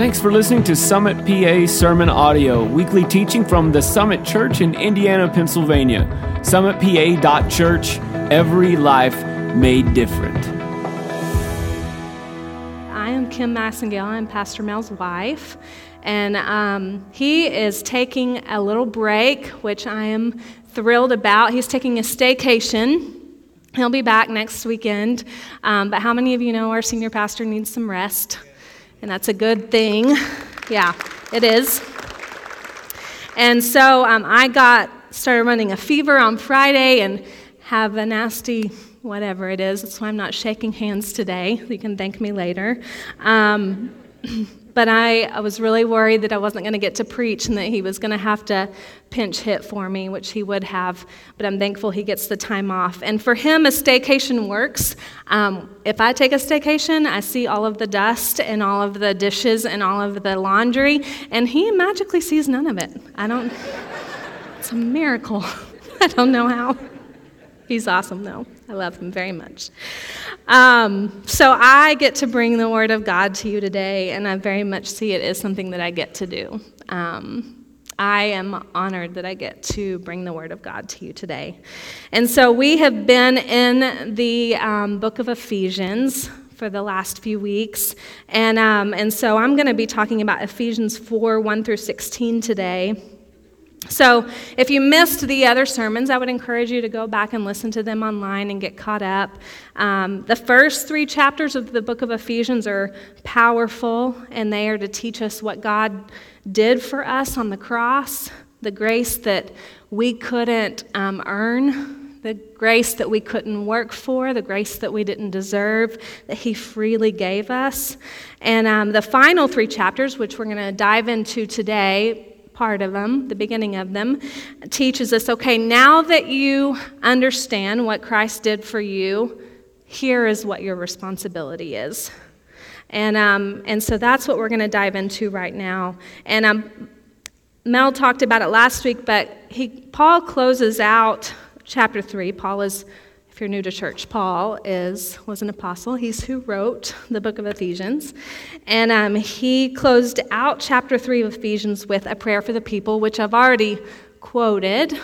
[0.00, 4.74] Thanks for listening to Summit PA Sermon Audio, weekly teaching from the Summit Church in
[4.74, 6.08] Indiana, Pennsylvania.
[6.40, 7.98] SummitPA.church,
[8.32, 9.22] every life
[9.54, 10.42] made different.
[12.94, 14.04] I am Kim Massengale.
[14.04, 15.58] I'm Pastor Mel's wife.
[16.02, 21.52] And um, he is taking a little break, which I am thrilled about.
[21.52, 23.20] He's taking a staycation.
[23.74, 25.24] He'll be back next weekend.
[25.62, 28.38] Um, but how many of you know our senior pastor needs some rest?
[29.02, 30.16] And that's a good thing.
[30.70, 30.94] Yeah,
[31.32, 31.82] it is.
[33.36, 37.24] And so um, I got started running a fever on Friday and
[37.62, 38.68] have a nasty
[39.02, 39.82] whatever it is.
[39.82, 41.54] That's why I'm not shaking hands today.
[41.68, 42.80] You can thank me later.
[43.18, 43.92] Um,
[44.74, 47.56] but I, I was really worried that I wasn't going to get to preach and
[47.56, 48.68] that he was going to have to
[49.10, 51.06] pinch hit for me, which he would have.
[51.36, 53.02] But I'm thankful he gets the time off.
[53.02, 54.96] And for him, a staycation works.
[55.28, 58.94] Um, if I take a staycation, I see all of the dust and all of
[58.94, 63.00] the dishes and all of the laundry, and he magically sees none of it.
[63.16, 63.52] I don't,
[64.58, 65.44] it's a miracle.
[66.00, 66.76] I don't know how.
[67.68, 68.46] He's awesome, though.
[68.70, 69.70] I love him very much.
[70.46, 74.36] Um, so I get to bring the Word of God to you today, and I
[74.36, 76.60] very much see it as something that I get to do.
[76.88, 77.66] Um,
[77.98, 81.58] I am honored that I get to bring the Word of God to you today.
[82.12, 87.40] And so we have been in the um, book of Ephesians for the last few
[87.40, 87.96] weeks.
[88.28, 92.40] And, um, and so I'm going to be talking about Ephesians 4 1 through 16
[92.40, 93.02] today.
[93.88, 94.28] So,
[94.58, 97.70] if you missed the other sermons, I would encourage you to go back and listen
[97.72, 99.30] to them online and get caught up.
[99.76, 104.76] Um, the first three chapters of the book of Ephesians are powerful, and they are
[104.76, 106.12] to teach us what God
[106.52, 109.50] did for us on the cross, the grace that
[109.90, 115.04] we couldn't um, earn, the grace that we couldn't work for, the grace that we
[115.04, 117.96] didn't deserve, that He freely gave us.
[118.42, 122.29] And um, the final three chapters, which we're going to dive into today,
[122.60, 124.20] part of them, the beginning of them,
[124.68, 129.40] teaches us okay, now that you understand what Christ did for you,
[129.86, 132.10] here is what your responsibility is.
[132.90, 135.96] And, um, and so that's what we're going to dive into right now.
[136.26, 136.90] And um,
[137.64, 141.32] Mel talked about it last week, but he, Paul closes out
[141.64, 142.30] chapter 3.
[142.32, 142.84] Paul is
[143.40, 145.94] if you're new to church, Paul is was an apostle.
[145.94, 148.12] He's who wrote the book of Ephesians,
[148.66, 153.00] and um, he closed out chapter three of Ephesians with a prayer for the people,
[153.00, 153.78] which I've already
[154.20, 155.00] quoted.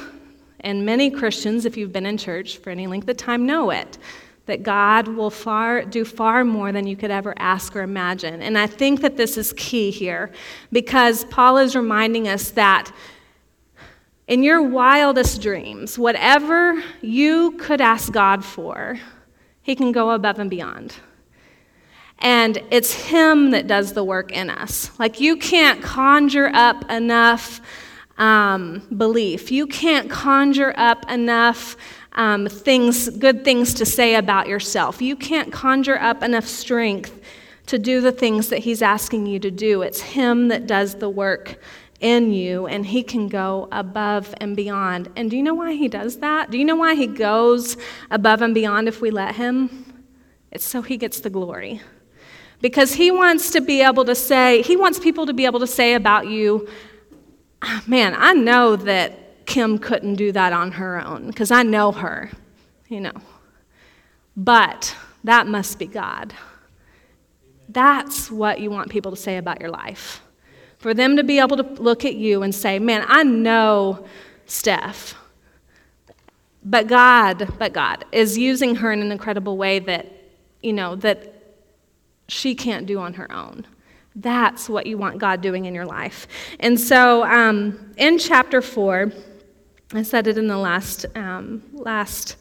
[0.61, 3.97] And many Christians, if you've been in church for any length of time, know it
[4.45, 8.43] that God will far, do far more than you could ever ask or imagine.
[8.43, 10.31] And I think that this is key here
[10.71, 12.93] because Paul is reminding us that
[14.29, 18.99] in your wildest dreams, whatever you could ask God for,
[19.63, 20.97] He can go above and beyond.
[22.19, 24.91] And it's Him that does the work in us.
[24.99, 27.61] Like, you can't conjure up enough
[28.19, 31.77] um, belief, you can't conjure up enough.
[32.13, 35.03] Um, things, good things to say about yourself.
[35.03, 37.21] You can't conjure up enough strength
[37.67, 39.83] to do the things that He's asking you to do.
[39.83, 41.61] It's Him that does the work
[42.01, 45.09] in you and he can go above and beyond.
[45.17, 46.51] And do you know why he does that?
[46.51, 47.77] Do you know why he goes
[48.11, 49.95] above and beyond if we let him?
[50.51, 51.81] It's so he gets the glory.
[52.61, 55.67] Because he wants to be able to say, he wants people to be able to
[55.67, 56.69] say about you,
[57.62, 61.93] ah, man, I know that Kim couldn't do that on her own because I know
[61.93, 62.31] her,
[62.89, 63.13] you know.
[64.37, 66.34] But that must be God.
[67.69, 70.21] That's what you want people to say about your life.
[70.87, 74.07] For them to be able to look at you and say, man, I know
[74.45, 75.17] Steph.
[76.63, 80.07] But God, but God is using her in an incredible way that,
[80.63, 81.57] you know, that
[82.29, 83.67] she can't do on her own.
[84.15, 86.29] That's what you want God doing in your life.
[86.61, 89.11] And so um, in chapter 4,
[89.93, 92.37] I said it in the last, um, last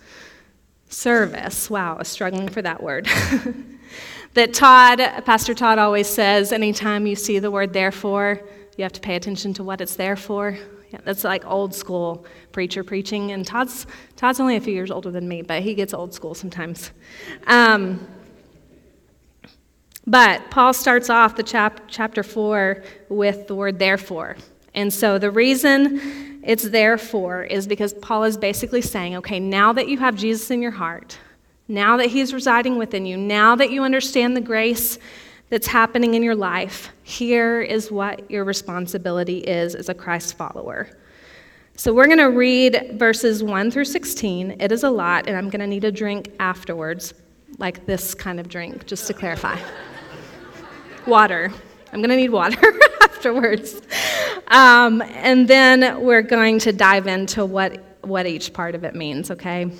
[0.87, 1.67] service.
[1.67, 3.09] Wow, I was struggling for that word.
[4.35, 8.41] that Todd, Pastor Todd always says anytime you see the word therefore,
[8.77, 10.57] you have to pay attention to what it's there for.
[10.91, 13.87] Yeah, that's like old school preacher preaching, and Todd's,
[14.17, 16.91] Todd's only a few years older than me, but he gets old school sometimes.
[17.47, 18.05] Um,
[20.05, 24.35] but Paul starts off the chap- chapter 4 with the word therefore.
[24.73, 29.87] And so the reason it's therefore is because Paul is basically saying, okay, now that
[29.87, 31.17] you have Jesus in your heart,
[31.67, 34.99] now that He's residing within you, now that you understand the grace
[35.49, 40.89] that's happening in your life, here is what your responsibility is as a Christ follower.
[41.77, 44.61] So we're going to read verses 1 through 16.
[44.61, 47.13] It is a lot, and I'm going to need a drink afterwards,
[47.57, 49.59] like this kind of drink, just to clarify.
[51.05, 51.51] Water.
[51.91, 53.81] I'm going to need water afterwards.
[54.47, 59.31] Um, and then we're going to dive into what, what each part of it means,
[59.31, 59.71] okay?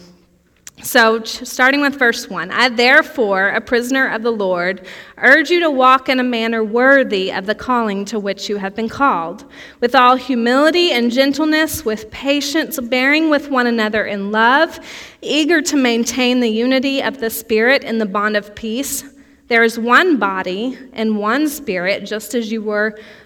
[0.83, 4.86] So, starting with verse 1 I, therefore, a prisoner of the Lord,
[5.18, 8.75] urge you to walk in a manner worthy of the calling to which you have
[8.75, 9.45] been called,
[9.80, 14.80] with all humility and gentleness, with patience, bearing with one another in love,
[15.22, 19.06] eager to maintain the unity of the Spirit in the bond of peace.
[19.48, 23.00] There is one body and one Spirit, just as you were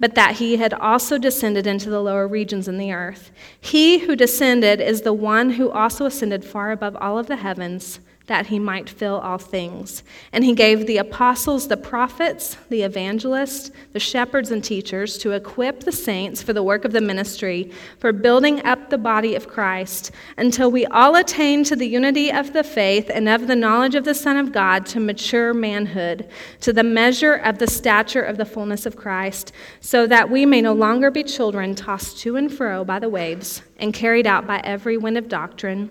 [0.00, 3.30] But that he had also descended into the lower regions in the earth.
[3.60, 8.00] He who descended is the one who also ascended far above all of the heavens
[8.30, 10.04] that he might fill all things.
[10.32, 15.80] And he gave the apostles, the prophets, the evangelists, the shepherds, and teachers to equip
[15.80, 20.12] the saints for the work of the ministry, for building up the body of Christ,
[20.38, 24.04] until we all attain to the unity of the faith and of the knowledge of
[24.04, 26.28] the Son of God, to mature manhood,
[26.60, 29.50] to the measure of the stature of the fullness of Christ,
[29.80, 33.62] so that we may no longer be children tossed to and fro by the waves
[33.78, 35.90] and carried out by every wind of doctrine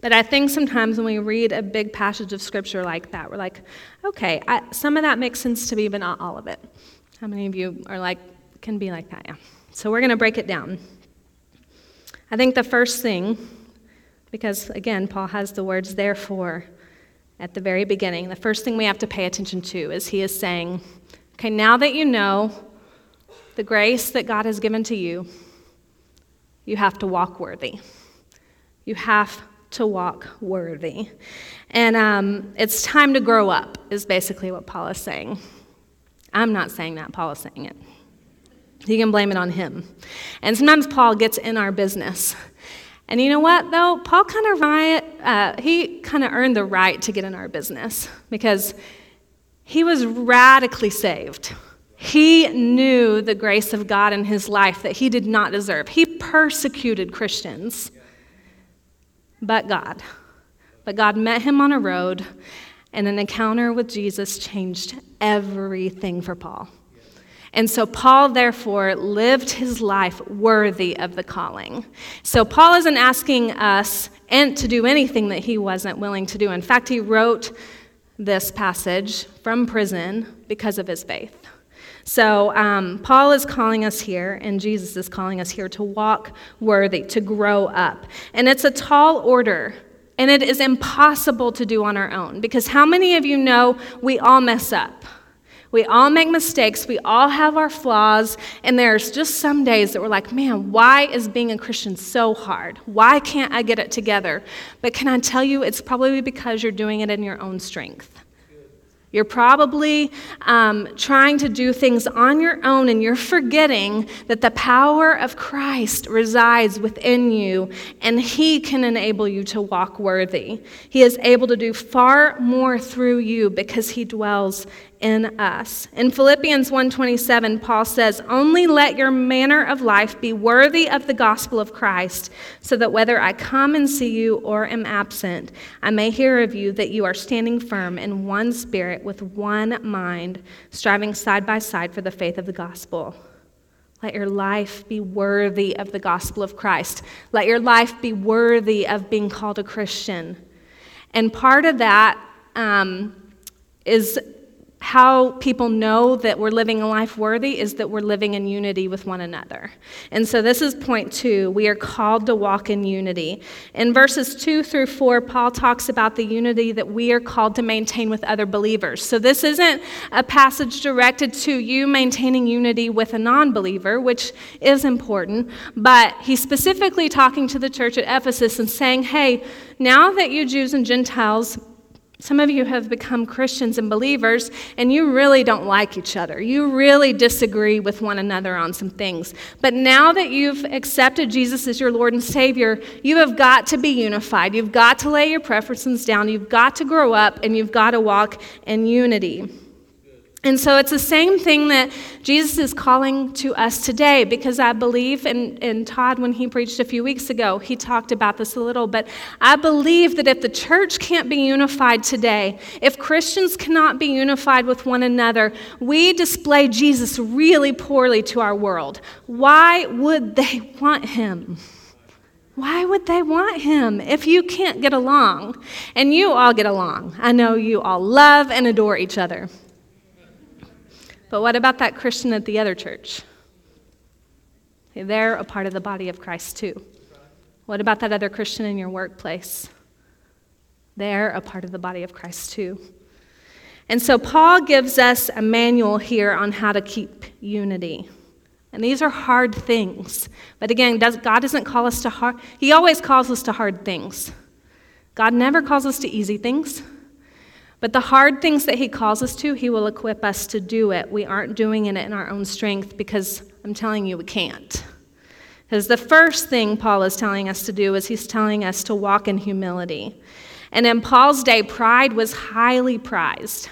[0.00, 3.36] But I think sometimes when we read a big passage of scripture like that, we're
[3.36, 3.62] like,
[4.04, 6.60] okay, I, some of that makes sense to me, but not all of it.
[7.20, 8.18] How many of you are like,
[8.60, 9.22] can be like that?
[9.26, 9.34] Yeah.
[9.72, 10.78] So we're going to break it down.
[12.30, 13.36] I think the first thing,
[14.30, 16.64] because again, Paul has the words therefore
[17.40, 20.22] at the very beginning, the first thing we have to pay attention to is he
[20.22, 20.80] is saying,
[21.34, 22.52] okay, now that you know
[23.56, 25.26] the grace that God has given to you,
[26.64, 27.80] you have to walk worthy.
[28.84, 31.10] You have to walk worthy.
[31.70, 35.38] And um, it's time to grow up, is basically what Paul is saying.
[36.32, 37.76] I'm not saying that, Paul is saying it.
[38.86, 39.86] You can blame it on him.
[40.42, 42.34] And sometimes Paul gets in our business.
[43.08, 44.00] And you know what, though?
[44.04, 47.48] Paul kind of right, uh, he kind of earned the right to get in our
[47.48, 48.74] business because
[49.64, 51.54] he was radically saved.
[51.96, 55.88] He knew the grace of God in his life that he did not deserve.
[55.88, 57.90] He persecuted Christians
[59.40, 60.02] but God.
[60.84, 62.24] But God met him on a road,
[62.92, 66.68] and an encounter with Jesus changed everything for Paul.
[67.52, 71.84] And so Paul, therefore, lived his life worthy of the calling.
[72.22, 76.50] So Paul isn't asking us and to do anything that he wasn't willing to do.
[76.50, 77.56] In fact, he wrote
[78.18, 81.36] this passage from prison because of his faith.
[82.08, 86.34] So, um, Paul is calling us here, and Jesus is calling us here to walk
[86.58, 88.06] worthy, to grow up.
[88.32, 89.74] And it's a tall order,
[90.16, 92.40] and it is impossible to do on our own.
[92.40, 95.04] Because how many of you know we all mess up?
[95.70, 96.88] We all make mistakes.
[96.88, 98.38] We all have our flaws.
[98.62, 102.32] And there's just some days that we're like, man, why is being a Christian so
[102.32, 102.78] hard?
[102.86, 104.42] Why can't I get it together?
[104.80, 108.17] But can I tell you, it's probably because you're doing it in your own strength.
[109.10, 110.12] You're probably
[110.42, 115.36] um, trying to do things on your own, and you're forgetting that the power of
[115.36, 117.70] Christ resides within you,
[118.02, 120.60] and He can enable you to walk worthy.
[120.90, 124.66] He is able to do far more through you because He dwells
[125.00, 125.88] in us.
[125.92, 131.14] In Philippians 1:27, Paul says, "Only let your manner of life be worthy of the
[131.14, 135.52] gospel of Christ, so that whether I come and see you or am absent,
[135.82, 139.78] I may hear of you that you are standing firm in one spirit with one
[139.82, 143.14] mind, striving side by side for the faith of the gospel."
[144.02, 147.02] Let your life be worthy of the gospel of Christ.
[147.32, 150.36] Let your life be worthy of being called a Christian.
[151.14, 152.16] And part of that
[152.54, 153.14] um,
[153.84, 154.20] is
[154.80, 158.86] how people know that we're living a life worthy is that we're living in unity
[158.86, 159.72] with one another.
[160.12, 161.50] And so this is point two.
[161.50, 163.42] We are called to walk in unity.
[163.74, 167.62] In verses two through four, Paul talks about the unity that we are called to
[167.62, 169.04] maintain with other believers.
[169.04, 169.82] So this isn't
[170.12, 176.14] a passage directed to you maintaining unity with a non believer, which is important, but
[176.20, 179.42] he's specifically talking to the church at Ephesus and saying, hey,
[179.80, 181.58] now that you Jews and Gentiles,
[182.20, 186.40] some of you have become Christians and believers, and you really don't like each other.
[186.40, 189.34] You really disagree with one another on some things.
[189.60, 193.76] But now that you've accepted Jesus as your Lord and Savior, you have got to
[193.76, 194.52] be unified.
[194.52, 196.28] You've got to lay your preferences down.
[196.28, 199.67] You've got to grow up, and you've got to walk in unity.
[200.48, 204.72] And so it's the same thing that Jesus is calling to us today because I
[204.72, 208.56] believe, and, and Todd, when he preached a few weeks ago, he talked about this
[208.56, 209.06] a little, but
[209.42, 214.64] I believe that if the church can't be unified today, if Christians cannot be unified
[214.64, 219.02] with one another, we display Jesus really poorly to our world.
[219.26, 221.58] Why would they want him?
[222.54, 225.62] Why would they want him if you can't get along?
[225.94, 227.16] And you all get along.
[227.18, 229.50] I know you all love and adore each other.
[231.30, 233.22] But what about that Christian at the other church?
[234.94, 236.84] They're a part of the body of Christ too.
[237.66, 239.68] What about that other Christian in your workplace?
[240.96, 242.80] They're a part of the body of Christ too.
[243.88, 248.08] And so Paul gives us a manual here on how to keep unity.
[248.72, 250.28] And these are hard things.
[250.58, 253.84] But again, does, God doesn't call us to hard, He always calls us to hard
[253.84, 254.32] things.
[255.14, 256.82] God never calls us to easy things.
[257.80, 260.90] But the hard things that He calls us to, He will equip us to do
[260.92, 261.10] it.
[261.10, 264.84] We aren't doing it in our own strength because I'm telling you, we can't.
[265.68, 268.94] Because the first thing Paul is telling us to do is he's telling us to
[268.94, 270.18] walk in humility.
[270.72, 273.68] And in Paul's day, pride was highly prized.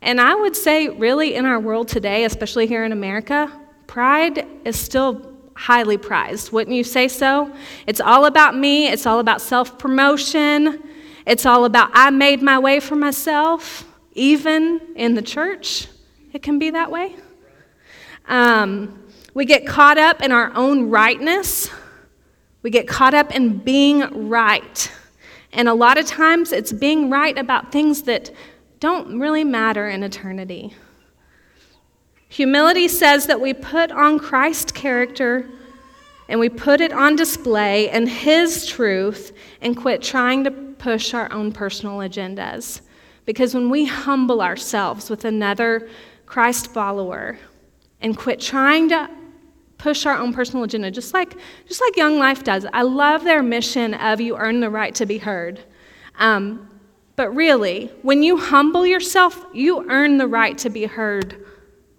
[0.00, 3.52] And I would say, really, in our world today, especially here in America,
[3.86, 6.52] pride is still highly prized.
[6.52, 7.52] Wouldn't you say so?
[7.86, 10.82] It's all about me, it's all about self promotion.
[11.26, 15.88] It's all about, I made my way for myself, even in the church.
[16.32, 17.16] It can be that way.
[18.28, 19.02] Um,
[19.34, 21.68] we get caught up in our own rightness.
[22.62, 24.92] We get caught up in being right.
[25.52, 28.30] And a lot of times it's being right about things that
[28.78, 30.74] don't really matter in eternity.
[32.28, 35.48] Humility says that we put on Christ's character
[36.28, 41.32] and we put it on display and His truth and quit trying to push our
[41.32, 42.80] own personal agendas.
[43.24, 45.88] Because when we humble ourselves with another
[46.26, 47.38] Christ follower
[48.00, 49.10] and quit trying to
[49.78, 51.34] push our own personal agenda, just like,
[51.66, 55.06] just like Young Life does, I love their mission of you earn the right to
[55.06, 55.60] be heard.
[56.18, 56.70] Um,
[57.16, 61.44] but really, when you humble yourself, you earn the right to be heard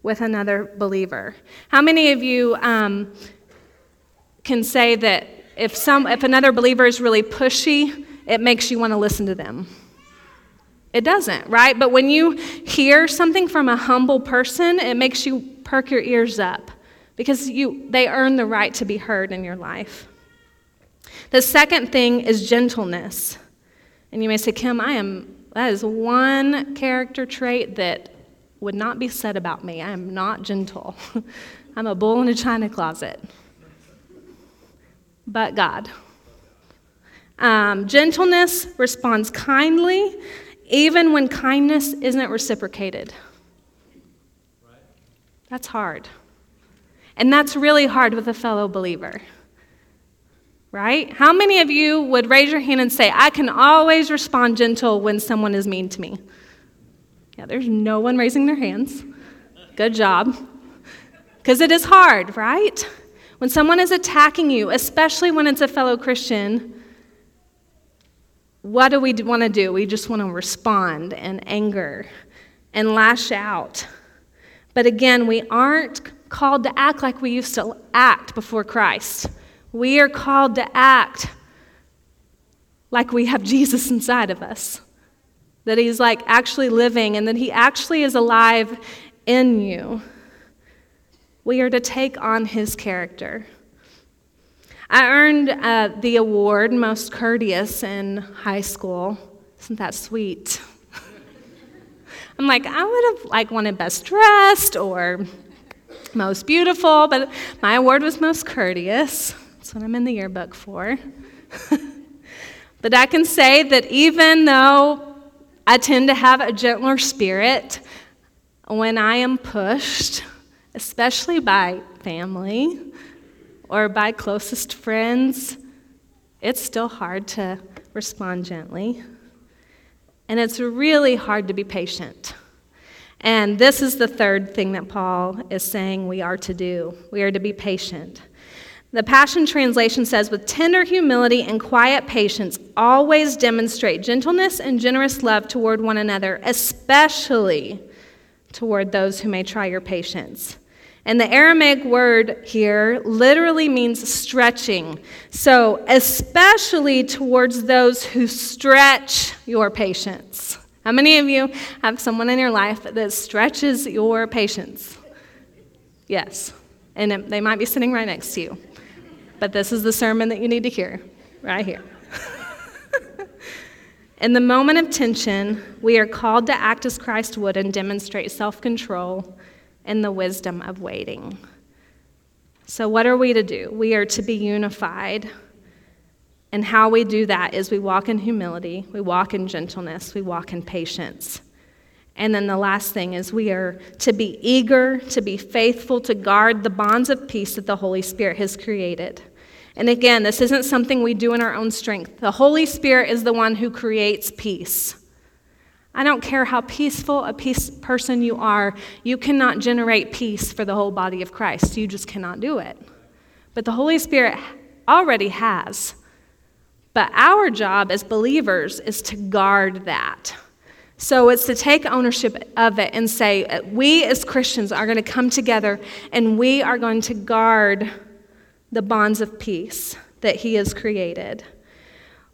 [0.04, 1.36] with another believer.
[1.68, 3.14] How many of you um,
[4.44, 8.92] can say that if, some, if another believer is really pushy, it makes you want
[8.92, 9.68] to listen to them.
[10.94, 11.78] It doesn't, right?
[11.78, 16.40] But when you hear something from a humble person, it makes you perk your ears
[16.40, 16.72] up
[17.16, 20.08] because you, they earn the right to be heard in your life.
[21.32, 23.38] The second thing is gentleness.
[24.12, 28.10] And you may say, Kim, I am, that is one character trait that
[28.60, 29.82] would not be said about me.
[29.82, 30.96] I am not gentle.
[31.76, 33.22] I'm a bull in a china closet.
[35.28, 35.90] But God.
[37.40, 40.16] Um, gentleness responds kindly,
[40.66, 43.14] even when kindness isn't reciprocated.
[45.50, 46.08] That's hard.
[47.16, 49.22] And that's really hard with a fellow believer.
[50.72, 51.12] Right?
[51.14, 55.00] How many of you would raise your hand and say, I can always respond gentle
[55.02, 56.18] when someone is mean to me?
[57.38, 59.04] Yeah, there's no one raising their hands.
[59.76, 60.36] Good job.
[61.38, 62.88] Because it is hard, right?
[63.38, 66.77] When someone is attacking you, especially when it's a fellow Christian,
[68.72, 69.72] what do we want to do?
[69.72, 72.06] We just want to respond in anger
[72.74, 73.88] and lash out.
[74.74, 79.28] But again, we aren't called to act like we used to act before Christ.
[79.72, 81.30] We are called to act
[82.92, 84.82] like we have Jesus inside of us.
[85.64, 88.78] That he's like actually living and that he actually is alive
[89.26, 90.02] in you.
[91.46, 93.48] We are to take on his character.
[94.90, 99.18] I earned uh, the award Most Courteous in high school.
[99.60, 100.62] Isn't that sweet?
[102.40, 105.26] I'm like, I would have like wanted Best Dressed or
[106.14, 107.30] Most Beautiful, but
[107.62, 109.36] my award was Most Courteous.
[109.58, 110.98] That's what I'm in the yearbook for.
[112.82, 115.16] but I can say that even though
[115.66, 117.82] I tend to have a gentler spirit,
[118.68, 120.24] when I am pushed,
[120.76, 122.80] especially by family
[123.70, 125.58] or by closest friends,
[126.42, 127.60] it's still hard to
[127.94, 129.04] respond gently.
[130.30, 132.34] And it's really hard to be patient.
[133.22, 137.24] And this is the third thing that Paul is saying we are to do we
[137.24, 138.22] are to be patient.
[138.94, 145.22] The Passion Translation says, with tender humility and quiet patience, always demonstrate gentleness and generous
[145.24, 147.82] love toward one another, especially
[148.54, 150.58] toward those who may try your patience.
[151.08, 155.00] And the Aramaic word here literally means stretching.
[155.30, 160.58] So, especially towards those who stretch your patience.
[160.84, 161.50] How many of you
[161.82, 164.98] have someone in your life that stretches your patience?
[166.08, 166.52] Yes.
[166.98, 168.58] And they might be sitting right next to you.
[169.40, 171.02] But this is the sermon that you need to hear,
[171.42, 171.84] right here.
[174.18, 178.30] in the moment of tension, we are called to act as Christ would and demonstrate
[178.30, 179.37] self control
[179.88, 181.38] and the wisdom of waiting.
[182.68, 183.72] So, what are we to do?
[183.72, 185.30] We are to be unified.
[186.52, 190.22] And how we do that is we walk in humility, we walk in gentleness, we
[190.22, 191.42] walk in patience.
[192.16, 196.16] And then the last thing is we are to be eager, to be faithful, to
[196.16, 199.22] guard the bonds of peace that the Holy Spirit has created.
[199.76, 202.20] And again, this isn't something we do in our own strength.
[202.20, 204.96] The Holy Spirit is the one who creates peace.
[205.98, 210.64] I don't care how peaceful a peace person you are, you cannot generate peace for
[210.64, 211.76] the whole body of Christ.
[211.76, 212.78] You just cannot do it.
[213.56, 214.38] But the Holy Spirit
[214.88, 215.96] already has.
[216.94, 220.36] But our job as believers is to guard that.
[220.98, 225.02] So it's to take ownership of it and say, we as Christians are going to
[225.02, 225.80] come together
[226.12, 227.90] and we are going to guard
[228.72, 231.44] the bonds of peace that He has created.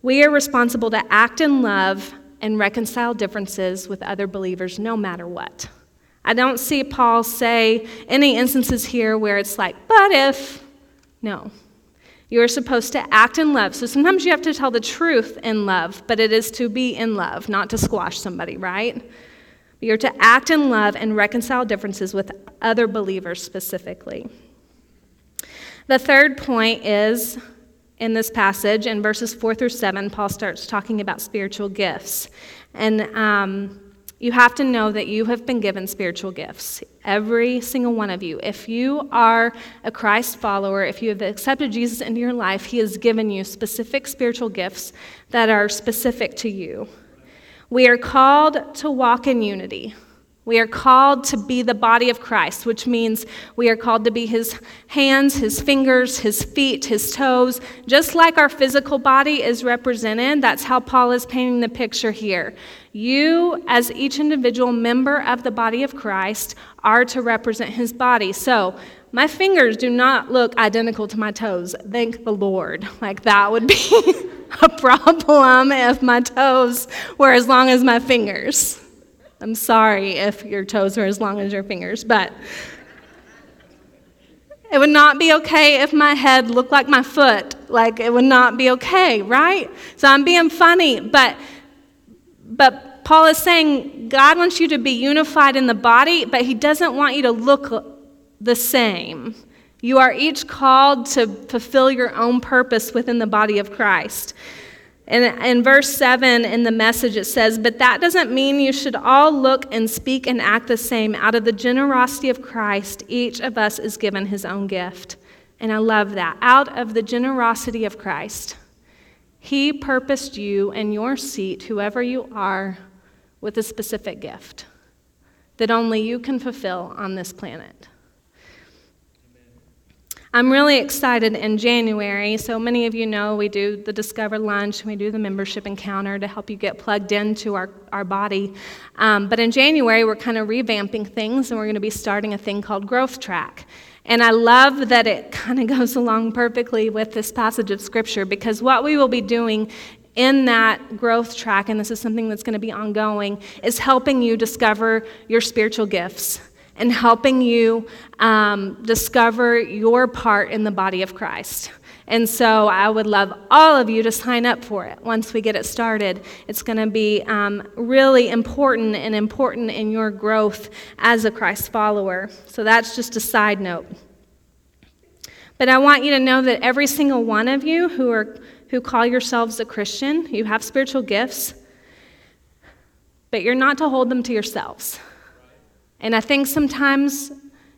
[0.02, 2.14] We are responsible to act in love
[2.44, 5.66] and reconcile differences with other believers no matter what.
[6.26, 10.62] I don't see Paul say any instances here where it's like, but if.
[11.22, 11.52] No.
[12.30, 13.74] You're supposed to act in love.
[13.74, 16.96] So sometimes you have to tell the truth in love, but it is to be
[16.96, 19.10] in love, not to squash somebody, right?
[19.80, 22.30] You're to act in love and reconcile differences with
[22.62, 24.28] other believers specifically.
[25.88, 27.38] The third point is
[28.00, 32.30] in this passage, in verses 4 through 7, Paul starts talking about spiritual gifts.
[32.74, 33.80] And um,
[34.20, 38.24] you have to know that you have been given spiritual gifts, every single one of
[38.24, 38.40] you.
[38.42, 39.54] If you are
[39.84, 43.44] a Christ follower, if you have accepted Jesus into your life, He has given you
[43.44, 44.94] specific spiritual gifts
[45.30, 46.88] that are specific to you.
[47.70, 49.94] We are called to walk in unity.
[50.46, 53.26] We are called to be the body of Christ, which means
[53.56, 57.62] we are called to be his hands, his fingers, his feet, his toes.
[57.88, 62.54] Just like our physical body is represented, that's how Paul is painting the picture here.
[62.92, 68.34] You, as each individual member of the body of Christ, are to represent his body.
[68.34, 68.76] So,
[69.14, 71.76] my fingers do not look identical to my toes.
[71.90, 72.86] Thank the Lord.
[73.00, 73.76] Like, that would be
[74.62, 78.83] a problem if my toes were as long as my fingers.
[79.44, 82.32] I'm sorry if your toes are as long as your fingers, but
[84.72, 87.54] it would not be okay if my head looked like my foot.
[87.70, 89.70] Like, it would not be okay, right?
[89.98, 91.36] So I'm being funny, but
[92.46, 96.54] but Paul is saying God wants you to be unified in the body, but he
[96.54, 98.00] doesn't want you to look
[98.40, 99.36] the same.
[99.82, 104.36] You are each called to fulfill your own purpose within the body of Christ.
[105.08, 108.96] And in verse 7 in the message, it says, But that doesn't mean you should
[108.96, 111.14] all look and speak and act the same.
[111.16, 115.18] Out of the generosity of Christ, each of us is given his own gift.
[115.60, 116.38] And I love that.
[116.42, 118.56] Out of the generosity of Christ.
[119.40, 122.78] He purposed you and your seat, whoever you are,
[123.42, 124.66] with a specific gift
[125.58, 127.90] that only you can fulfill on this planet.
[130.36, 132.38] I'm really excited in January.
[132.38, 136.18] So many of you know we do the Discover Lunch, we do the membership encounter
[136.18, 138.52] to help you get plugged into our, our body.
[138.96, 142.34] Um, but in January, we're kind of revamping things and we're going to be starting
[142.34, 143.68] a thing called Growth Track.
[144.06, 148.26] And I love that it kind of goes along perfectly with this passage of Scripture
[148.26, 149.70] because what we will be doing
[150.16, 154.24] in that growth track, and this is something that's going to be ongoing, is helping
[154.24, 156.40] you discover your spiritual gifts
[156.76, 157.88] and helping you
[158.20, 161.72] um, discover your part in the body of Christ.
[162.08, 165.42] And so I would love all of you to sign up for it once we
[165.42, 166.24] get it started.
[166.48, 171.72] It's going to be um, really important and important in your growth as a Christ
[171.72, 172.30] follower.
[172.48, 173.88] So that's just a side note.
[175.58, 178.38] But I want you to know that every single one of you who, are,
[178.70, 181.54] who call yourselves a Christian, you have spiritual gifts,
[183.32, 185.00] but you're not to hold them to yourselves.
[186.04, 187.32] And I think sometimes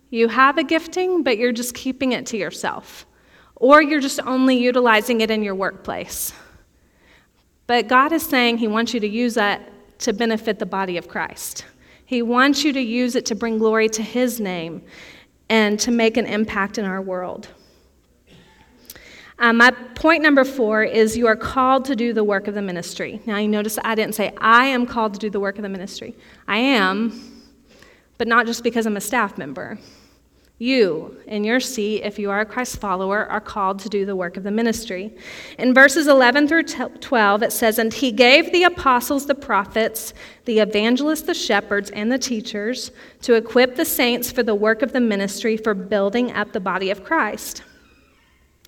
[0.09, 3.05] you have a gifting, but you're just keeping it to yourself,
[3.55, 6.33] or you're just only utilizing it in your workplace.
[7.67, 11.07] But God is saying He wants you to use that to benefit the body of
[11.07, 11.65] Christ.
[12.07, 14.81] He wants you to use it to bring glory to His name
[15.47, 17.47] and to make an impact in our world.
[19.37, 22.61] Um, my point number four is you are called to do the work of the
[22.61, 23.21] ministry.
[23.27, 25.69] Now, you notice I didn't say I am called to do the work of the
[25.69, 26.15] ministry.
[26.47, 27.34] I am,
[28.17, 29.77] but not just because I'm a staff member.
[30.57, 34.15] You, in your seat, if you are a Christ follower, are called to do the
[34.15, 35.13] work of the ministry.
[35.59, 40.13] In verses 11 through 12, it says, And he gave the apostles, the prophets,
[40.45, 42.91] the evangelists, the shepherds, and the teachers
[43.23, 46.89] to equip the saints for the work of the ministry for building up the body
[46.89, 47.61] of Christ.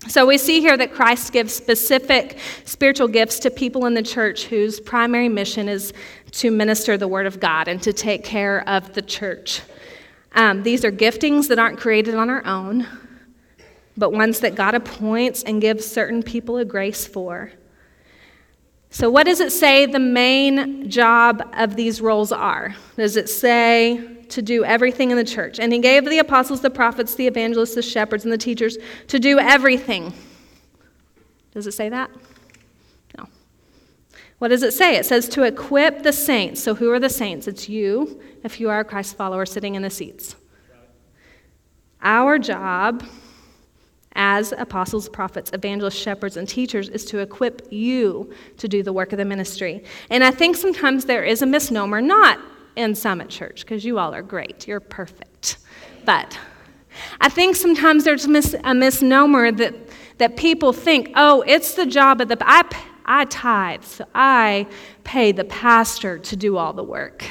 [0.06, 4.44] So we see here that Christ gives specific spiritual gifts to people in the church
[4.44, 5.92] whose primary mission is
[6.32, 9.62] to minister the word of God and to take care of the church.
[10.32, 12.86] Um, these are giftings that aren't created on our own,
[13.96, 17.52] but ones that God appoints and gives certain people a grace for.
[18.90, 22.74] So, what does it say the main job of these roles are?
[22.96, 25.58] Does it say to do everything in the church?
[25.58, 29.18] And he gave the apostles, the prophets, the evangelists, the shepherds, and the teachers to
[29.18, 30.14] do everything.
[31.52, 32.10] Does it say that?
[34.38, 34.96] What does it say?
[34.96, 36.62] It says to equip the saints.
[36.62, 37.48] So, who are the saints?
[37.48, 40.36] It's you, if you are a Christ follower sitting in the seats.
[42.00, 43.04] Our job
[44.12, 49.12] as apostles, prophets, evangelists, shepherds, and teachers is to equip you to do the work
[49.12, 49.84] of the ministry.
[50.10, 52.38] And I think sometimes there is a misnomer, not
[52.76, 55.58] in Summit Church, because you all are great, you're perfect.
[56.04, 56.38] But
[57.20, 59.74] I think sometimes there's a, mis- a misnomer that,
[60.18, 62.38] that people think, oh, it's the job of the.
[62.40, 62.62] I,
[63.10, 64.66] I tithe, so I
[65.02, 67.24] pay the pastor to do all the work.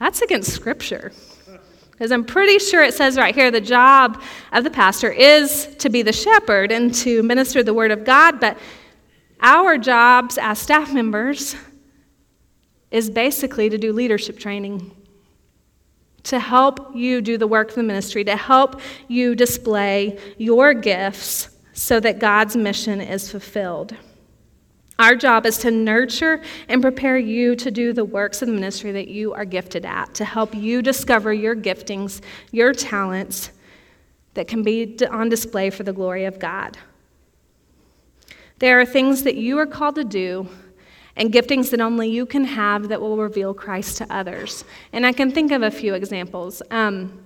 [0.00, 1.12] That's against Scripture.
[1.90, 4.22] Because I'm pretty sure it says right here the job
[4.52, 8.40] of the pastor is to be the shepherd and to minister the word of God,
[8.40, 8.58] but
[9.40, 11.54] our jobs as staff members
[12.90, 14.90] is basically to do leadership training,
[16.22, 21.51] to help you do the work of the ministry, to help you display your gifts
[21.72, 23.96] so that God's mission is fulfilled.
[24.98, 28.92] Our job is to nurture and prepare you to do the works of the ministry
[28.92, 33.50] that you are gifted at, to help you discover your giftings, your talents
[34.34, 36.78] that can be on display for the glory of God.
[38.58, 40.48] There are things that you are called to do
[41.16, 44.64] and giftings that only you can have that will reveal Christ to others.
[44.92, 46.62] And I can think of a few examples.
[46.70, 47.22] Um,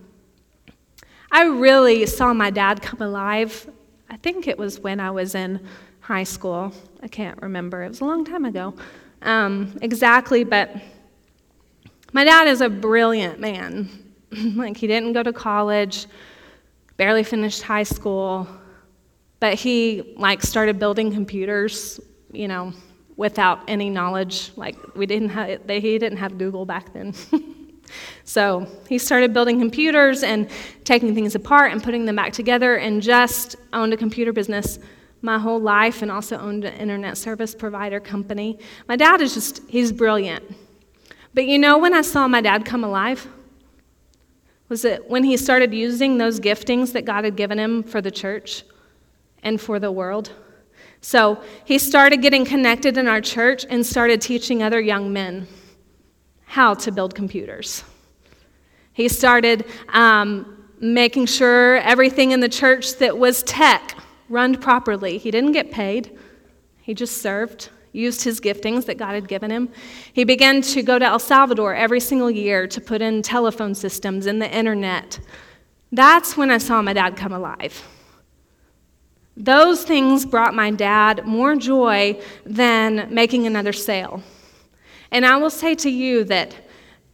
[1.30, 3.68] I really saw my dad come alive
[4.08, 5.66] I think it was when I was in
[6.00, 6.72] high school.
[7.02, 7.82] I can't remember.
[7.82, 8.74] It was a long time ago.
[9.22, 10.70] Um, exactly, but
[12.12, 13.88] my dad is a brilliant man.
[14.54, 16.06] like, he didn't go to college,
[16.96, 18.46] barely finished high school,
[19.40, 22.00] but he, like, started building computers,
[22.32, 22.72] you know,
[23.16, 24.52] without any knowledge.
[24.56, 27.14] Like, we didn't have, they, he didn't have Google back then.
[28.24, 30.48] So he started building computers and
[30.84, 34.78] taking things apart and putting them back together and just owned a computer business
[35.22, 38.58] my whole life and also owned an internet service provider company.
[38.88, 40.44] My dad is just, he's brilliant.
[41.34, 43.26] But you know when I saw my dad come alive?
[44.68, 48.10] Was it when he started using those giftings that God had given him for the
[48.10, 48.64] church
[49.42, 50.32] and for the world?
[51.00, 55.46] So he started getting connected in our church and started teaching other young men
[56.56, 57.84] how to build computers.
[58.94, 63.94] He started um, making sure everything in the church that was tech
[64.30, 65.18] run properly.
[65.18, 66.18] He didn't get paid,
[66.80, 69.68] he just served, used his giftings that God had given him.
[70.14, 74.24] He began to go to El Salvador every single year to put in telephone systems
[74.24, 75.20] and the internet.
[75.92, 77.82] That's when I saw my dad come alive.
[79.36, 84.22] Those things brought my dad more joy than making another sale.
[85.10, 86.54] And I will say to you that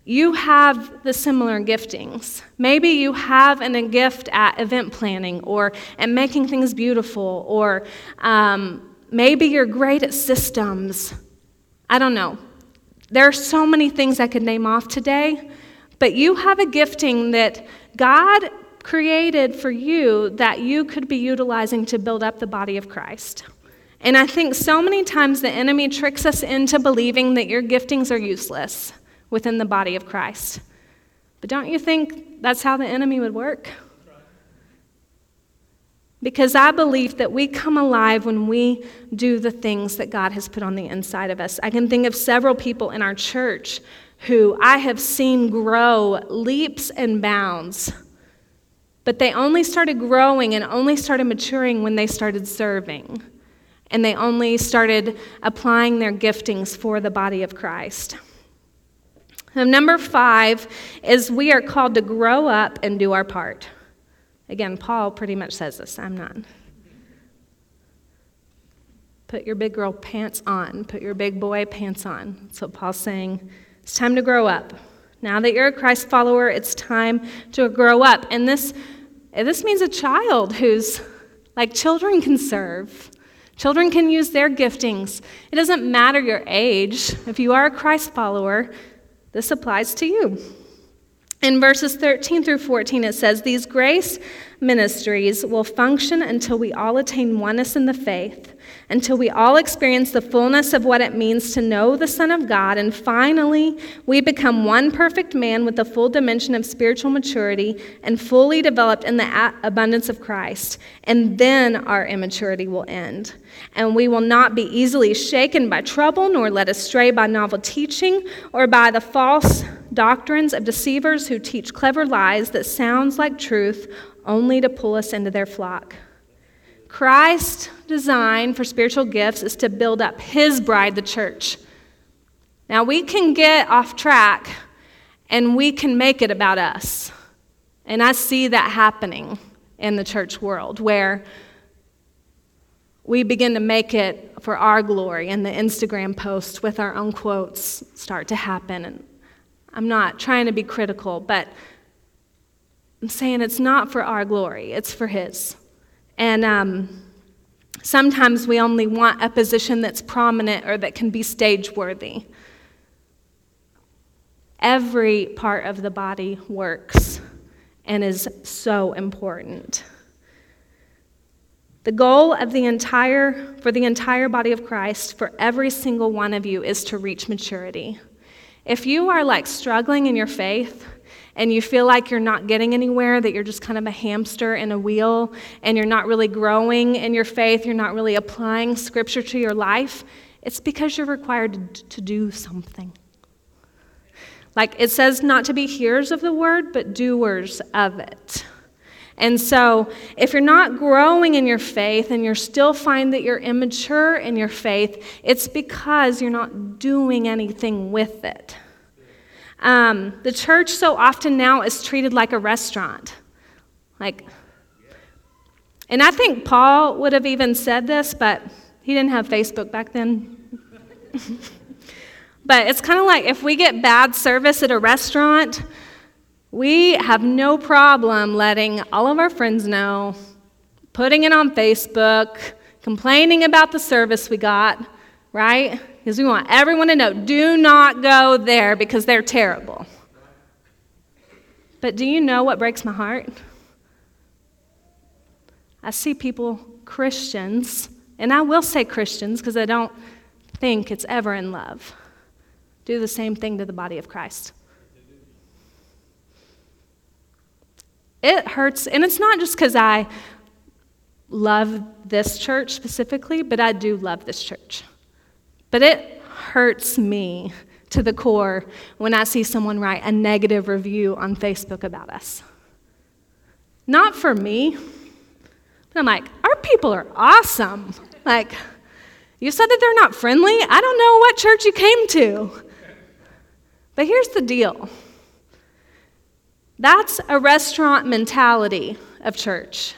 [0.04, 2.42] you have the similar giftings.
[2.58, 7.86] Maybe you have an, a gift at event planning or at making things beautiful, or
[8.18, 11.14] um, maybe you're great at systems.
[11.88, 12.36] I don't know.
[13.10, 15.50] There are so many things I could name off today,
[15.98, 17.64] but you have a gifting that
[17.96, 18.50] God
[18.82, 23.44] created for you that you could be utilizing to build up the body of Christ.
[24.02, 28.10] And I think so many times the enemy tricks us into believing that your giftings
[28.10, 28.92] are useless
[29.30, 30.60] within the body of Christ.
[31.40, 33.68] But don't you think that's how the enemy would work?
[36.20, 38.84] Because I believe that we come alive when we
[39.14, 41.58] do the things that God has put on the inside of us.
[41.62, 43.80] I can think of several people in our church
[44.26, 47.92] who I have seen grow leaps and bounds.
[49.04, 53.20] But they only started growing and only started maturing when they started serving.
[53.92, 58.16] And they only started applying their giftings for the body of Christ.
[59.54, 60.66] And number five
[61.02, 63.68] is we are called to grow up and do our part.
[64.48, 65.98] Again, Paul pretty much says this.
[65.98, 66.36] I'm not.
[69.28, 70.84] Put your big girl pants on.
[70.84, 72.50] Put your big boy pants on.
[72.58, 73.50] What Paul's saying.
[73.82, 74.74] It's time to grow up.
[75.22, 78.26] Now that you're a Christ follower, it's time to grow up.
[78.30, 78.74] And this,
[79.32, 81.00] this means a child who's
[81.56, 83.10] like children can serve.
[83.62, 85.20] Children can use their giftings.
[85.52, 87.14] It doesn't matter your age.
[87.28, 88.74] If you are a Christ follower,
[89.30, 90.36] this applies to you.
[91.42, 94.18] In verses 13 through 14, it says, These grace
[94.60, 98.51] ministries will function until we all attain oneness in the faith,
[98.90, 102.48] until we all experience the fullness of what it means to know the Son of
[102.48, 107.82] God, and finally, we become one perfect man with the full dimension of spiritual maturity
[108.02, 110.78] and fully developed in the abundance of Christ.
[111.04, 113.34] And then our immaturity will end.
[113.74, 118.26] And we will not be easily shaken by trouble, nor led astray by novel teaching
[118.52, 123.92] or by the false doctrines of deceivers who teach clever lies that sounds like truth
[124.24, 125.94] only to pull us into their flock.
[126.92, 131.56] Christ's design for spiritual gifts is to build up his bride, the church.
[132.68, 134.46] Now, we can get off track
[135.30, 137.10] and we can make it about us.
[137.86, 139.38] And I see that happening
[139.78, 141.24] in the church world where
[143.04, 147.12] we begin to make it for our glory, and the Instagram posts with our own
[147.12, 148.84] quotes start to happen.
[148.84, 149.04] And
[149.72, 151.48] I'm not trying to be critical, but
[153.00, 155.56] I'm saying it's not for our glory, it's for His.
[156.18, 157.02] And um,
[157.82, 162.26] sometimes we only want a position that's prominent or that can be stage worthy.
[164.60, 167.20] Every part of the body works
[167.84, 169.84] and is so important.
[171.84, 176.32] The goal of the entire, for the entire body of Christ, for every single one
[176.32, 177.98] of you, is to reach maturity.
[178.64, 180.86] If you are like struggling in your faith
[181.36, 184.54] and you feel like you're not getting anywhere, that you're just kind of a hamster
[184.54, 188.76] in a wheel, and you're not really growing in your faith, you're not really applying
[188.76, 190.04] scripture to your life,
[190.42, 192.92] it's because you're required to, do something.
[194.56, 198.44] Like it says not to be hearers of the word, but doers of it.
[199.18, 203.38] And so, if you're not growing in your faith and you still find that you're
[203.38, 208.56] immature in your faith, it's because you're not doing anything with it.
[209.62, 213.14] Um, the church so often now is treated like a restaurant.
[214.00, 214.26] Like,
[215.88, 218.42] and I think Paul would have even said this, but
[218.82, 220.36] he didn't have Facebook back then.
[222.44, 225.62] but it's kind of like if we get bad service at a restaurant,
[226.50, 230.16] we have no problem letting all of our friends know,
[230.92, 232.36] putting it on Facebook,
[232.82, 234.84] complaining about the service we got,
[235.32, 235.80] right?
[235.98, 239.86] Because we want everyone to know do not go there because they're terrible.
[241.80, 243.28] But do you know what breaks my heart?
[245.82, 249.92] I see people, Christians, and I will say Christians because I don't
[250.58, 251.92] think it's ever in love,
[252.84, 254.52] do the same thing to the body of Christ.
[258.22, 260.06] It hurts, and it's not just because I
[261.28, 264.84] love this church specifically, but I do love this church.
[265.72, 267.52] But it hurts me
[267.90, 268.64] to the core
[268.98, 272.42] when I see someone write a negative review on Facebook about us.
[273.86, 277.94] Not for me, but I'm like, our people are awesome.
[278.24, 278.52] Like,
[279.40, 280.52] you said that they're not friendly?
[280.52, 282.70] I don't know what church you came to.
[283.94, 284.88] But here's the deal
[286.78, 289.94] that's a restaurant mentality of church.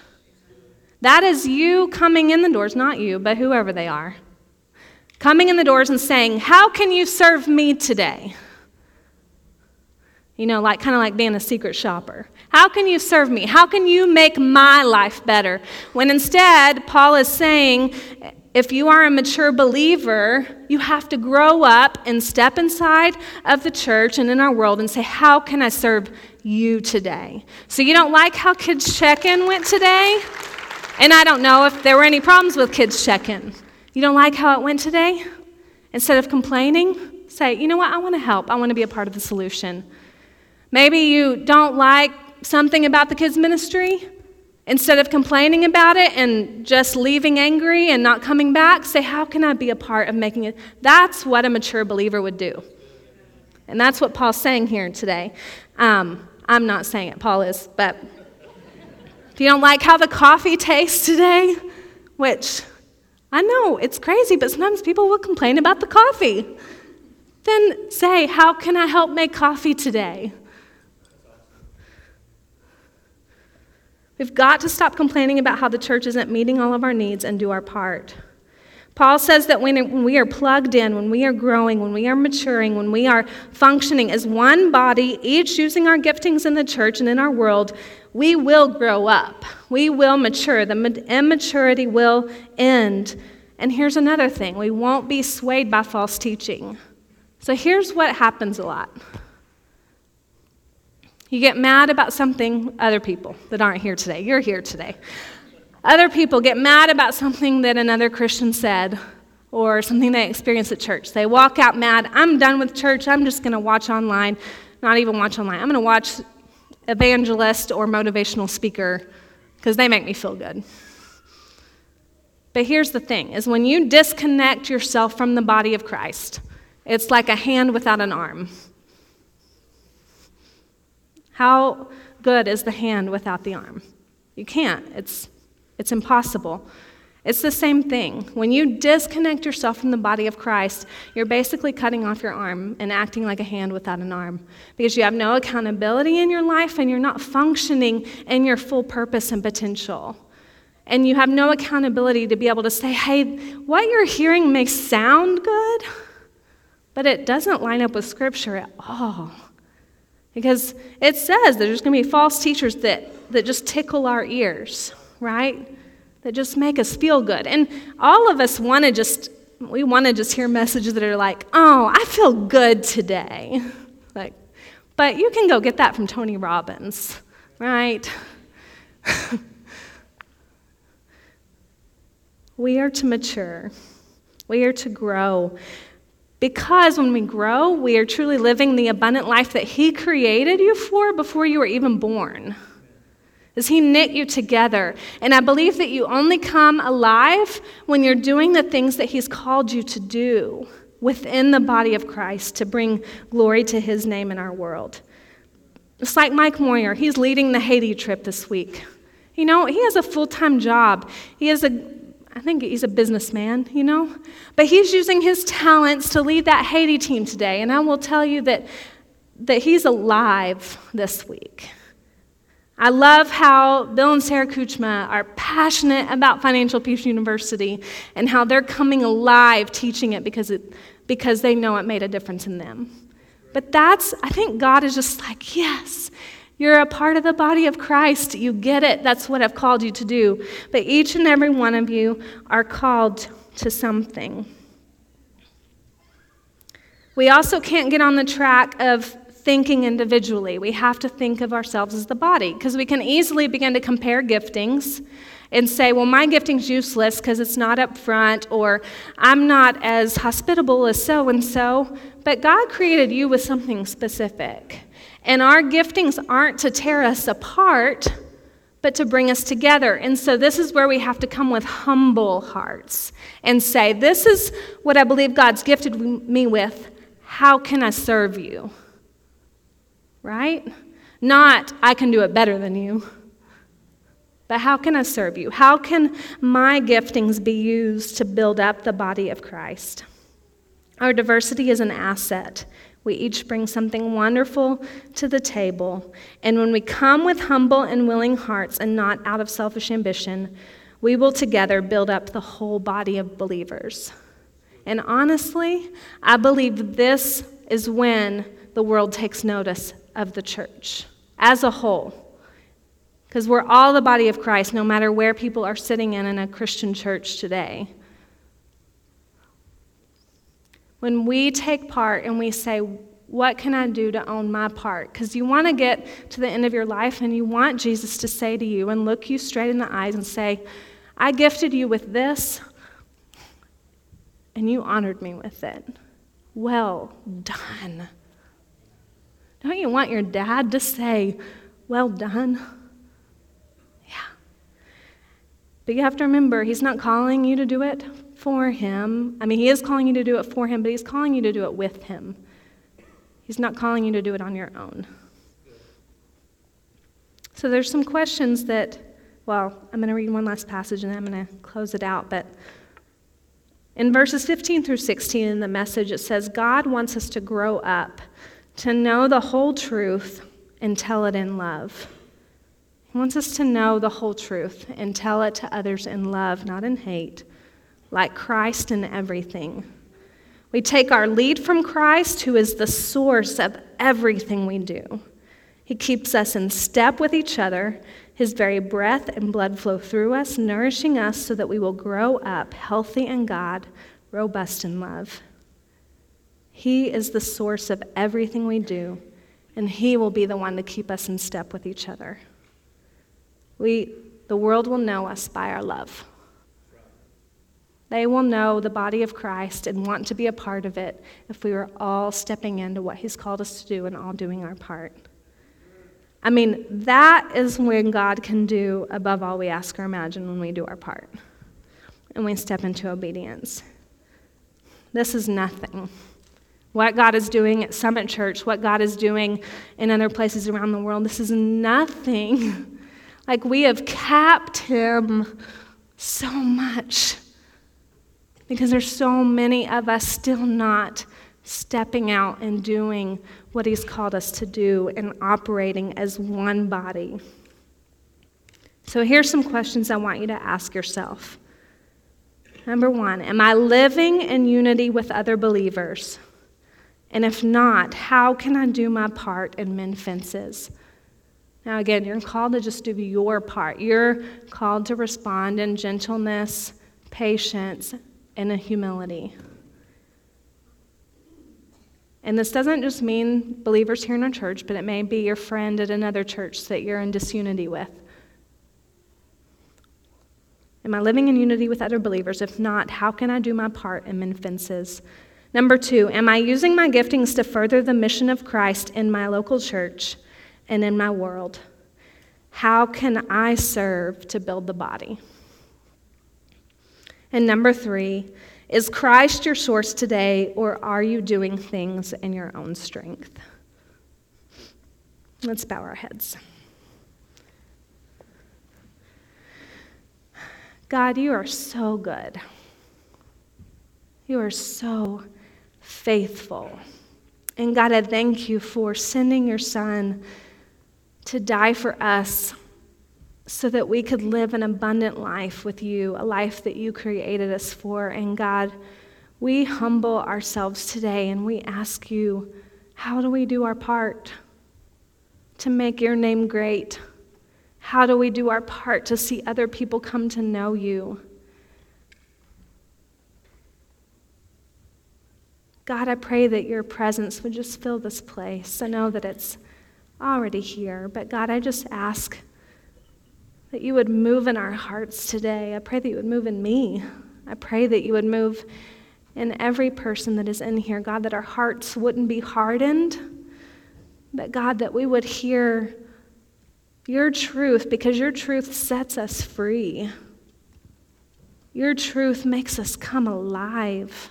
[1.01, 4.17] That is you coming in the doors, not you, but whoever they are,
[5.25, 8.35] coming in the doors and saying, How can you serve me today?
[10.37, 12.29] You know, like kind of like being a secret shopper.
[12.51, 13.47] How can you serve me?
[13.47, 15.63] How can you make my life better?
[15.95, 17.95] When instead, Paul is saying,
[18.53, 23.63] if you are a mature believer, you have to grow up and step inside of
[23.63, 26.11] the church and in our world and say, How can I serve
[26.43, 27.47] you today?
[27.69, 30.21] So, you don't like how kids check in went today?
[31.01, 33.55] And I don't know if there were any problems with kids check in.
[33.95, 35.25] You don't like how it went today?
[35.93, 37.93] Instead of complaining, say, You know what?
[37.93, 38.51] I want to help.
[38.51, 39.85] I want to be a part of the solution.
[40.73, 42.11] Maybe you don't like
[42.43, 44.11] something about the kids' ministry.
[44.67, 49.25] Instead of complaining about it and just leaving angry and not coming back, say, How
[49.25, 50.59] can I be a part of making it?
[50.83, 52.65] That's what a mature believer would do.
[53.69, 55.33] And that's what Paul's saying here today.
[55.79, 57.97] Um, I'm not saying it, Paul is, but
[59.33, 61.55] if you don't like how the coffee tastes today,
[62.17, 62.63] which
[63.35, 66.47] I know it's crazy, but sometimes people will complain about the coffee,
[67.43, 70.33] then say, How can I help make coffee today?
[74.19, 77.25] We've got to stop complaining about how the church isn't meeting all of our needs
[77.25, 78.15] and do our part.
[78.95, 82.15] Paul says that when we are plugged in, when we are growing, when we are
[82.15, 87.01] maturing, when we are functioning as one body, each using our giftings in the church
[87.01, 87.77] and in our world,
[88.13, 89.45] we will grow up.
[89.75, 90.65] We will mature.
[90.65, 93.21] The immaturity will end.
[93.59, 96.79] And here's another thing we won't be swayed by false teaching.
[97.41, 98.89] So here's what happens a lot
[101.29, 104.95] you get mad about something, other people that aren't here today, you're here today.
[105.83, 108.97] Other people get mad about something that another Christian said
[109.51, 111.11] or something they experienced at church.
[111.13, 112.09] They walk out mad.
[112.13, 113.09] I'm done with church.
[113.09, 114.37] I'm just going to watch online.
[114.85, 115.59] Not even watch online.
[115.59, 116.21] I'm going to watch
[116.87, 119.09] evangelist or motivational speaker
[119.65, 120.63] because they make me feel good.
[122.53, 126.41] But here's the thing is when you disconnect yourself from the body of Christ,
[126.85, 128.51] it's like a hand without an arm.
[131.33, 131.89] How
[132.21, 133.83] good is the hand without the arm?
[134.37, 134.87] You can't.
[134.95, 135.31] It's
[135.79, 136.67] it's impossible.
[137.25, 138.23] It's the same thing.
[138.35, 142.77] When you disconnect yourself from the body of Christ, you're basically cutting off your arm
[142.79, 146.43] and acting like a hand without an arm because you have no accountability in your
[146.43, 150.17] life and you're not functioning in your full purpose and potential.
[150.87, 154.67] And you have no accountability to be able to say, hey, what you're hearing may
[154.67, 155.83] sound good,
[156.93, 159.33] but it doesn't line up with Scripture at all.
[160.35, 164.93] Because it says there's going to be false teachers that, that just tickle our ears
[165.21, 165.75] right?
[166.25, 167.47] That just make us feel good.
[167.47, 169.29] And all of us want to just,
[169.61, 173.63] we want to just hear messages that are like, oh, I feel good today.
[174.17, 174.33] Like,
[174.95, 177.21] but you can go get that from Tony Robbins,
[177.59, 178.09] right?
[182.57, 183.73] we are to mature,
[184.47, 185.59] we are to grow.
[186.39, 190.77] Because when we grow, we are truly living the abundant life that He created you
[190.77, 192.55] for before you were even born.
[193.57, 194.95] As He knit you together.
[195.21, 199.29] And I believe that you only come alive when you're doing the things that He's
[199.29, 200.67] called you to do
[201.01, 205.01] within the body of Christ to bring glory to His name in our world.
[206.01, 208.85] It's like Mike Moyer, he's leading the Haiti trip this week.
[209.35, 211.09] You know, he has a full time job.
[211.39, 211.71] He has a,
[212.35, 214.15] I think he's a businessman, you know?
[214.57, 217.63] But he's using his talents to lead that Haiti team today.
[217.63, 218.67] And I will tell you that,
[219.41, 221.71] that he's alive this week.
[222.77, 227.83] I love how Bill and Sarah Kuchma are passionate about Financial Peace University
[228.17, 230.73] and how they're coming alive teaching it because, it
[231.07, 232.91] because they know it made a difference in them.
[233.53, 236.11] But that's, I think God is just like, yes,
[236.59, 238.35] you're a part of the body of Christ.
[238.35, 239.05] You get it.
[239.05, 240.45] That's what I've called you to do.
[240.73, 244.45] But each and every one of you are called to something.
[247.15, 250.59] We also can't get on the track of thinking individually.
[250.59, 253.81] We have to think of ourselves as the body because we can easily begin to
[253.81, 255.07] compare giftings
[255.53, 258.83] and say, well, my gifting's useless because it's not up front, or
[259.19, 261.97] I'm not as hospitable as so and so.
[262.25, 264.81] But God created you with something specific.
[265.25, 268.13] And our giftings aren't to tear us apart,
[268.83, 269.95] but to bring us together.
[269.95, 274.27] And so this is where we have to come with humble hearts and say, This
[274.27, 274.53] is
[274.83, 276.91] what I believe God's gifted me with.
[277.25, 278.71] How can I serve you?
[280.25, 280.67] Right?
[281.21, 283.07] Not, I can do it better than you.
[284.49, 285.51] But how can I serve you?
[285.51, 290.05] How can my giftings be used to build up the body of Christ?
[290.99, 292.65] Our diversity is an asset.
[293.05, 294.85] We each bring something wonderful
[295.15, 296.15] to the table.
[296.43, 300.57] And when we come with humble and willing hearts and not out of selfish ambition,
[301.01, 304.13] we will together build up the whole body of believers.
[304.87, 305.91] And honestly,
[306.23, 311.07] I believe this is when the world takes notice of the church
[311.39, 312.13] as a whole.
[313.27, 316.39] Because we're all the body of Christ, no matter where people are sitting in in
[316.39, 317.89] a Christian church today.
[321.01, 325.13] When we take part and we say, What can I do to own my part?
[325.13, 328.17] Because you want to get to the end of your life and you want Jesus
[328.19, 330.63] to say to you and look you straight in the eyes and say,
[331.17, 332.61] I gifted you with this,
[334.57, 335.85] and you honored me with it.
[336.55, 337.13] Well
[337.43, 338.09] done.
[339.65, 341.37] Don't you want your dad to say,
[341.89, 342.61] Well done?
[344.07, 344.15] Yeah.
[345.87, 348.05] But you have to remember, he's not calling you to do it
[348.37, 349.39] for him.
[349.41, 351.41] I mean, he is calling you to do it for him, but he's calling you
[351.43, 352.37] to do it with him.
[353.45, 355.07] He's not calling you to do it on your own.
[357.55, 358.99] So there's some questions that,
[359.47, 362.03] well, I'm going to read one last passage and then I'm going to close it
[362.03, 362.29] out.
[362.29, 362.47] But
[363.97, 367.79] in verses 15 through 16 in the message, it says, God wants us to grow
[367.79, 368.21] up,
[368.77, 370.43] to know the whole truth
[370.81, 372.09] and tell it in love.
[373.13, 376.67] He wants us to know the whole truth and tell it to others in love,
[376.67, 377.45] not in hate,
[378.11, 379.85] like Christ in everything.
[380.73, 385.21] We take our lead from Christ, who is the source of everything we do.
[385.85, 388.01] He keeps us in step with each other.
[388.35, 392.39] His very breath and blood flow through us, nourishing us so that we will grow
[392.39, 393.87] up healthy in God,
[394.33, 395.41] robust in love.
[396.77, 399.23] He is the source of everything we do,
[399.77, 402.41] and He will be the one to keep us in step with each other.
[403.79, 404.13] We,
[404.49, 406.25] the world will know us by our love.
[408.09, 411.23] They will know the body of Christ and want to be a part of it
[411.49, 414.65] if we are all stepping into what He's called us to do and all doing
[414.65, 415.13] our part.
[416.43, 420.59] I mean, that is when God can do above all we ask or imagine when
[420.59, 421.31] we do our part
[422.35, 423.85] and we step into obedience.
[425.13, 426.09] This is nothing.
[426.95, 429.61] What God is doing at Summit Church, what God is doing
[429.99, 432.91] in other places around the world, this is nothing.
[433.47, 435.59] Like we have capped Him
[436.17, 437.37] so much
[438.69, 441.27] because there's so many of us still not
[441.63, 443.39] stepping out and doing
[443.73, 447.39] what He's called us to do and operating as one body.
[449.07, 451.59] So, here's some questions I want you to ask yourself.
[452.87, 456.39] Number one, am I living in unity with other believers?
[457.35, 460.93] And if not, how can I do my part and mend fences?
[461.85, 463.99] Now, again, you're called to just do your part.
[463.99, 466.95] You're called to respond in gentleness,
[467.31, 468.15] patience,
[468.57, 469.55] and in humility.
[472.45, 475.57] And this doesn't just mean believers here in our church, but it may be your
[475.57, 478.11] friend at another church that you're in disunity with.
[481.05, 482.63] Am I living in unity with other believers?
[482.63, 485.21] If not, how can I do my part and mend fences?
[485.75, 489.49] Number two, am I using my giftings to further the mission of Christ in my
[489.49, 490.37] local church
[490.89, 491.81] and in my world?
[492.71, 495.37] How can I serve to build the body?
[497.51, 498.53] And number three,
[498.89, 503.59] is Christ your source today, or are you doing things in your own strength?
[505.65, 506.57] Let's bow our heads.
[511.09, 512.61] God, you are so good.
[514.47, 515.43] You are so
[516.05, 516.97] faithful.
[517.77, 520.45] And God, I thank you for sending your son
[521.47, 522.75] to die for us
[523.67, 527.73] so that we could live an abundant life with you, a life that you created
[527.73, 528.29] us for.
[528.29, 528.93] And God,
[529.59, 532.73] we humble ourselves today and we ask you,
[533.15, 534.53] how do we do our part
[535.79, 537.19] to make your name great?
[537.99, 541.41] How do we do our part to see other people come to know you?
[546.05, 549.01] God, I pray that your presence would just fill this place.
[549.01, 549.79] I know that it's
[550.41, 552.59] already here, but God, I just ask
[553.91, 555.97] that you would move in our hearts today.
[555.97, 557.23] I pray that you would move in me.
[557.67, 558.85] I pray that you would move
[559.55, 563.39] in every person that is in here, God, that our hearts wouldn't be hardened,
[564.53, 566.15] but God, that we would hear
[567.27, 570.31] your truth because your truth sets us free.
[571.93, 574.51] Your truth makes us come alive,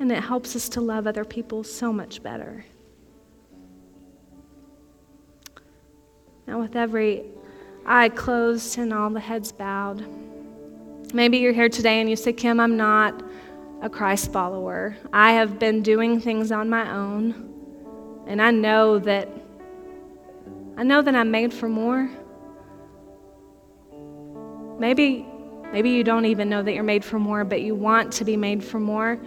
[0.00, 2.64] and it helps us to love other people so much better.
[6.46, 7.24] Now, with every
[7.86, 10.04] eye closed and all the heads bowed.
[11.12, 13.22] Maybe you're here today and you say, Kim, I'm not
[13.82, 14.96] a Christ follower.
[15.12, 19.28] I have been doing things on my own, and I know that
[20.76, 22.10] I know that I'm made for more.
[24.78, 25.26] Maybe
[25.70, 28.36] maybe you don't even know that you're made for more, but you want to be
[28.36, 29.20] made for more.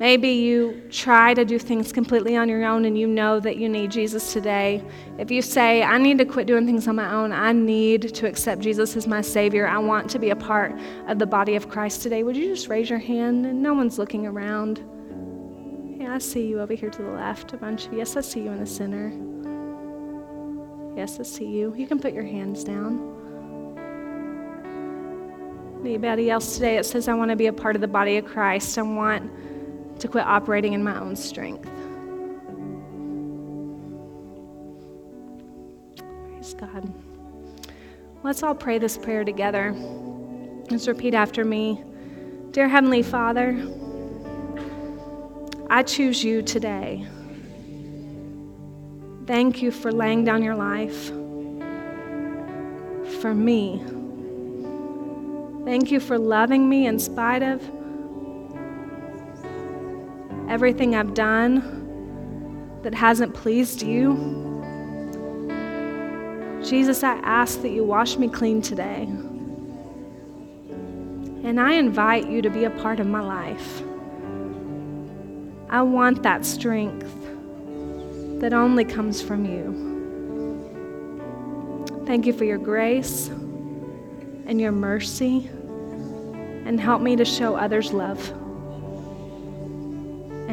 [0.00, 3.68] Maybe you try to do things completely on your own and you know that you
[3.68, 4.82] need Jesus today.
[5.18, 8.26] If you say, I need to quit doing things on my own, I need to
[8.26, 10.76] accept Jesus as my Savior, I want to be a part
[11.06, 13.46] of the body of Christ today, would you just raise your hand?
[13.46, 14.84] And no one's looking around.
[16.00, 17.92] Yeah, I see you over here to the left, a bunch of.
[17.92, 19.12] Yes, I see you in the center.
[20.96, 21.72] Yes, I see you.
[21.76, 23.12] You can put your hands down.
[25.80, 28.24] Anybody else today that says, I want to be a part of the body of
[28.24, 28.76] Christ?
[28.76, 29.30] I want
[29.98, 31.68] to quit operating in my own strength.
[35.96, 36.92] Praise God.
[38.22, 39.72] Let's all pray this prayer together.
[40.70, 41.82] Let's repeat after me.
[42.50, 43.56] Dear Heavenly Father,
[45.68, 47.06] I choose you today
[49.26, 51.08] Thank you for laying down your life
[53.22, 53.82] for me.
[55.64, 57.62] Thank you for loving me in spite of
[60.48, 64.14] everything I've done that hasn't pleased you.
[66.62, 69.08] Jesus, I ask that you wash me clean today.
[71.42, 73.82] And I invite you to be a part of my life.
[75.68, 77.10] I want that strength
[78.40, 79.92] that only comes from you.
[82.06, 83.28] Thank you for your grace
[84.46, 85.48] and your mercy,
[86.66, 88.32] and help me to show others love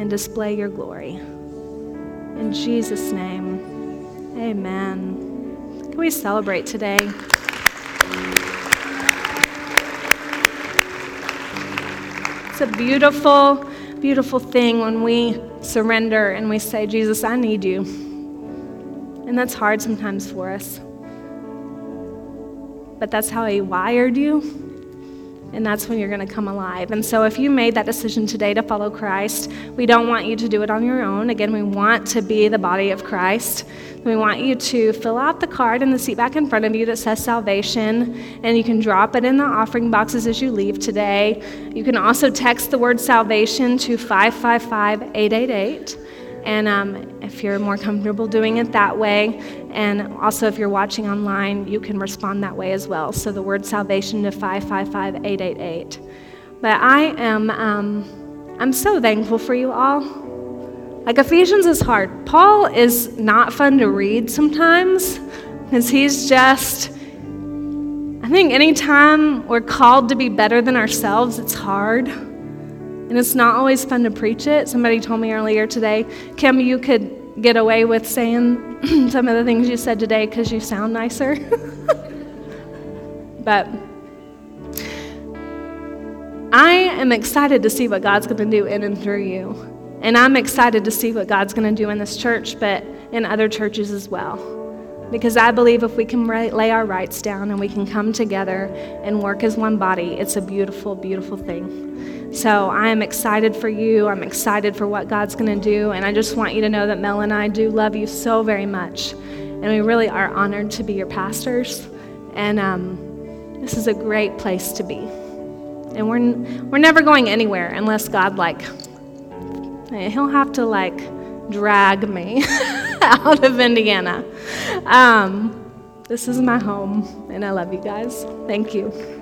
[0.02, 1.14] and display your glory.
[1.14, 5.86] In Jesus' name, amen.
[5.90, 6.98] Can we celebrate today?
[12.48, 13.64] It's a beautiful,
[14.00, 17.82] beautiful thing when we surrender and we say, Jesus, I need you.
[19.28, 20.80] And that's hard sometimes for us.
[22.98, 24.71] But that's how He wired you
[25.52, 26.90] and that's when you're going to come alive.
[26.90, 30.36] And so, if you made that decision today to follow Christ, we don't want you
[30.36, 31.30] to do it on your own.
[31.30, 33.64] Again, we want to be the body of Christ.
[34.04, 36.74] We want you to fill out the card in the seat back in front of
[36.74, 40.50] you that says salvation, and you can drop it in the offering boxes as you
[40.50, 41.42] leave today.
[41.72, 46.01] You can also text the word salvation to 555 888.
[46.44, 49.38] And um, if you're more comfortable doing it that way,
[49.70, 53.12] and also if you're watching online, you can respond that way as well.
[53.12, 56.00] So the word salvation to 555 888.
[56.60, 60.00] But I am, um, I'm so thankful for you all.
[61.04, 62.26] Like Ephesians is hard.
[62.26, 65.18] Paul is not fun to read sometimes
[65.64, 72.31] because he's just, I think anytime we're called to be better than ourselves, it's hard.
[73.12, 74.70] And it's not always fun to preach it.
[74.70, 76.06] Somebody told me earlier today,
[76.38, 80.50] Kim, you could get away with saying some of the things you said today because
[80.50, 81.36] you sound nicer.
[83.40, 83.68] but
[86.54, 89.98] I am excited to see what God's going to do in and through you.
[90.00, 92.82] And I'm excited to see what God's going to do in this church, but
[93.12, 94.61] in other churches as well.
[95.12, 98.64] Because I believe if we can lay our rights down and we can come together
[99.04, 102.32] and work as one body, it's a beautiful, beautiful thing.
[102.32, 104.08] So I am excited for you.
[104.08, 105.90] I'm excited for what God's going to do.
[105.92, 108.42] And I just want you to know that Mel and I do love you so
[108.42, 109.12] very much.
[109.12, 111.86] And we really are honored to be your pastors.
[112.32, 114.96] And um, this is a great place to be.
[114.96, 116.32] And we're,
[116.70, 118.62] we're never going anywhere unless God, like,
[119.90, 120.96] he'll have to, like,
[121.50, 122.42] drag me
[123.26, 124.24] out of Indiana.
[124.86, 125.58] Um,
[126.08, 128.24] this is my home, and I love you guys.
[128.46, 129.21] Thank you.